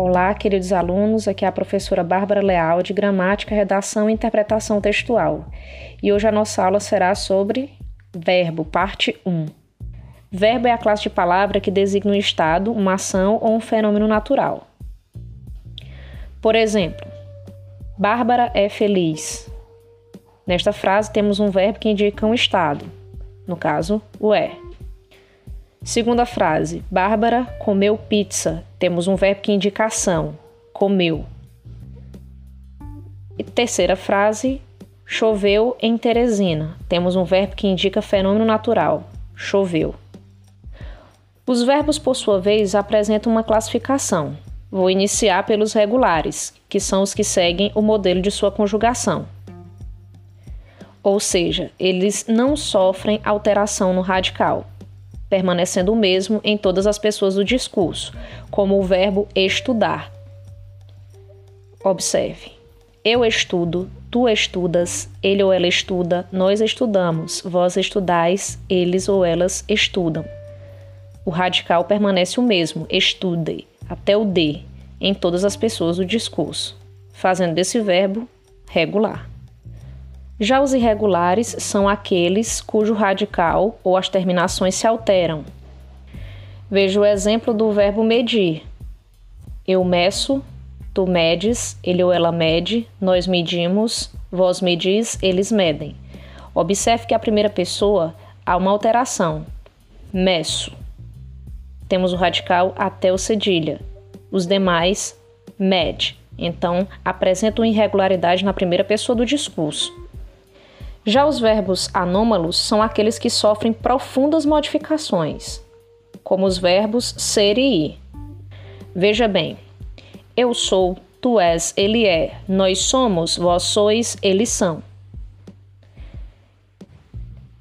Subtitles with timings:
[0.00, 5.46] Olá, queridos alunos, aqui é a professora Bárbara Leal de Gramática, Redação e Interpretação Textual.
[6.00, 7.72] E hoje a nossa aula será sobre
[8.14, 9.46] verbo, parte 1.
[10.30, 14.06] Verbo é a classe de palavra que designa um estado, uma ação ou um fenômeno
[14.06, 14.68] natural.
[16.40, 17.04] Por exemplo,
[17.98, 19.50] Bárbara é feliz.
[20.46, 22.84] Nesta frase temos um verbo que indica um estado,
[23.48, 24.52] no caso, o é.
[25.88, 28.62] Segunda frase: Bárbara comeu pizza.
[28.78, 30.38] Temos um verbo que indica ação,
[30.70, 31.24] comeu.
[33.38, 34.60] E terceira frase:
[35.06, 36.76] Choveu em Teresina.
[36.90, 39.94] Temos um verbo que indica fenômeno natural, choveu.
[41.46, 44.36] Os verbos, por sua vez, apresentam uma classificação.
[44.70, 49.26] Vou iniciar pelos regulares, que são os que seguem o modelo de sua conjugação.
[51.02, 54.66] Ou seja, eles não sofrem alteração no radical
[55.28, 58.12] permanecendo o mesmo em todas as pessoas do discurso,
[58.50, 60.12] como o verbo estudar.
[61.82, 62.52] Observe:
[63.04, 69.64] eu estudo, tu estudas, ele ou ela estuda, nós estudamos, vós estudais, eles ou elas
[69.68, 70.24] estudam.
[71.24, 74.62] O radical permanece o mesmo, estude, até o de,
[75.00, 76.76] em todas as pessoas do discurso,
[77.12, 78.28] fazendo desse verbo
[78.68, 79.28] regular.
[80.40, 85.44] Já os irregulares são aqueles cujo radical ou as terminações se alteram.
[86.70, 88.62] Veja o exemplo do verbo medir.
[89.66, 90.40] Eu meço,
[90.94, 95.96] tu medes, ele ou ela mede, nós medimos, vós medis, eles medem.
[96.54, 98.14] Observe que a primeira pessoa
[98.46, 99.44] há uma alteração.
[100.12, 100.72] Meço.
[101.88, 103.80] Temos o radical até o cedilha.
[104.30, 105.18] Os demais,
[105.58, 106.16] mede.
[106.38, 110.07] Então, apresentam irregularidade na primeira pessoa do discurso.
[111.08, 115.58] Já os verbos anômalos são aqueles que sofrem profundas modificações,
[116.22, 117.98] como os verbos ser e ir.
[118.94, 119.56] Veja bem,
[120.36, 124.82] eu sou, tu és, ele é, nós somos, vós sois, eles são.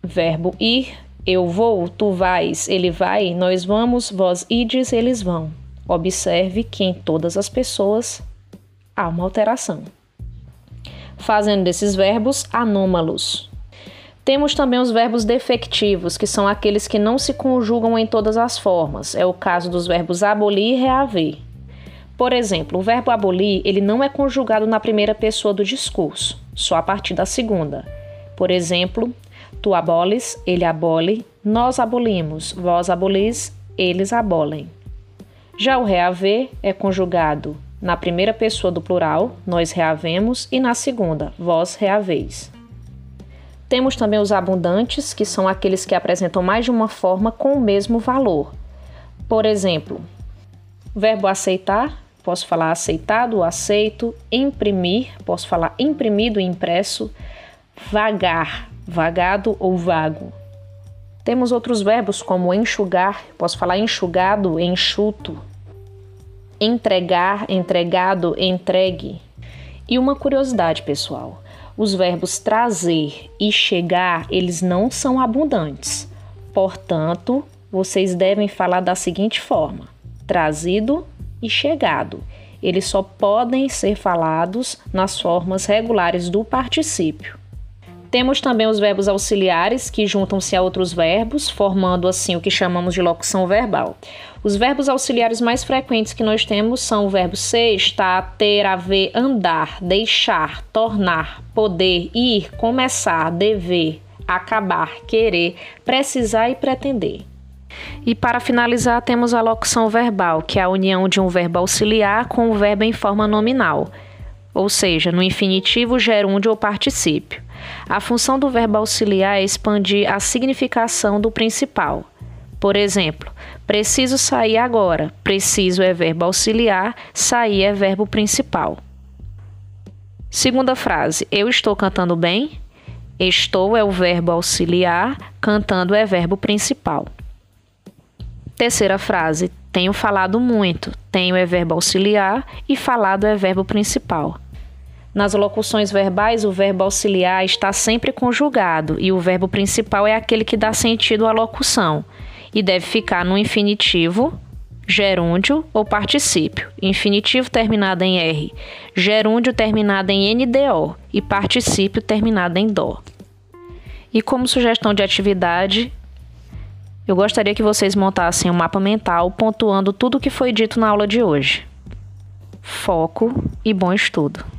[0.04, 5.54] Verbo ir, eu vou, tu vais, ele vai, nós vamos, vós ides, eles vão.
[5.88, 8.22] Observe que em todas as pessoas
[8.94, 9.86] há uma alteração
[11.18, 13.50] fazendo desses verbos anômalos.
[14.24, 18.58] Temos também os verbos defectivos, que são aqueles que não se conjugam em todas as
[18.58, 19.16] formas.
[19.16, 21.38] É o caso dos verbos abolir e reaver.
[22.18, 26.76] Por exemplo, o verbo abolir, ele não é conjugado na primeira pessoa do discurso, só
[26.76, 27.86] a partir da segunda.
[28.36, 29.14] Por exemplo,
[29.62, 34.70] tu aboles, ele abole, nós abolimos, vós abolis, eles abolem.
[35.58, 41.34] Já o reaver é conjugado na primeira pessoa do plural, nós reavemos, e na segunda,
[41.38, 42.52] vós reaveis.
[43.70, 47.62] Temos também os abundantes, que são aqueles que apresentam mais de uma forma com o
[47.62, 48.54] mesmo valor.
[49.28, 50.02] Por exemplo,
[50.96, 57.12] verbo aceitar, posso falar aceitado, aceito, imprimir, posso falar imprimido, impresso,
[57.92, 60.32] vagar, vagado ou vago.
[61.24, 65.38] Temos outros verbos como enxugar, posso falar enxugado, enxuto,
[66.60, 69.22] entregar, entregado, entregue.
[69.88, 71.42] E uma curiosidade, pessoal:
[71.78, 76.08] os verbos trazer e chegar, eles não são abundantes.
[76.54, 79.88] Portanto, vocês devem falar da seguinte forma:
[80.26, 81.06] trazido
[81.42, 82.24] e chegado.
[82.62, 87.38] Eles só podem ser falados nas formas regulares do particípio.
[88.10, 92.94] Temos também os verbos auxiliares, que juntam-se a outros verbos, formando assim o que chamamos
[92.94, 93.98] de locução verbal.
[94.44, 99.12] Os verbos auxiliares mais frequentes que nós temos são o verbo ser, estar, ter, haver,
[99.14, 107.22] andar, deixar, tornar, poder, ir, começar, dever, acabar, querer, precisar e pretender.
[108.06, 112.28] E para finalizar, temos a locução verbal, que é a união de um verbo auxiliar
[112.28, 113.90] com o um verbo em forma nominal,
[114.54, 117.47] ou seja, no infinitivo, gerúndio ou particípio.
[117.88, 122.06] A função do verbo auxiliar é expandir a significação do principal.
[122.60, 123.32] Por exemplo,
[123.66, 125.14] preciso sair agora.
[125.24, 128.80] Preciso é verbo auxiliar, sair é verbo principal.
[130.30, 132.60] Segunda frase: Eu estou cantando bem?
[133.20, 137.08] Estou é o verbo auxiliar, cantando é verbo principal.
[138.56, 140.92] Terceira frase: Tenho falado muito.
[141.12, 144.40] Tenho é verbo auxiliar e falado é verbo principal.
[145.14, 150.46] Nas locuções verbais, o verbo auxiliar está sempre conjugado e o verbo principal é aquele
[150.46, 152.06] que dá sentido à locução
[152.54, 154.40] e deve ficar no infinitivo,
[154.88, 156.70] gerúndio ou particípio.
[156.82, 158.54] Infinitivo terminado em R,
[158.96, 163.02] gerúndio terminado em NDO e particípio terminado em DO.
[164.14, 165.92] E como sugestão de atividade,
[167.08, 170.90] eu gostaria que vocês montassem um mapa mental pontuando tudo o que foi dito na
[170.90, 171.66] aula de hoje.
[172.62, 173.34] foco
[173.64, 174.57] e bom estudo.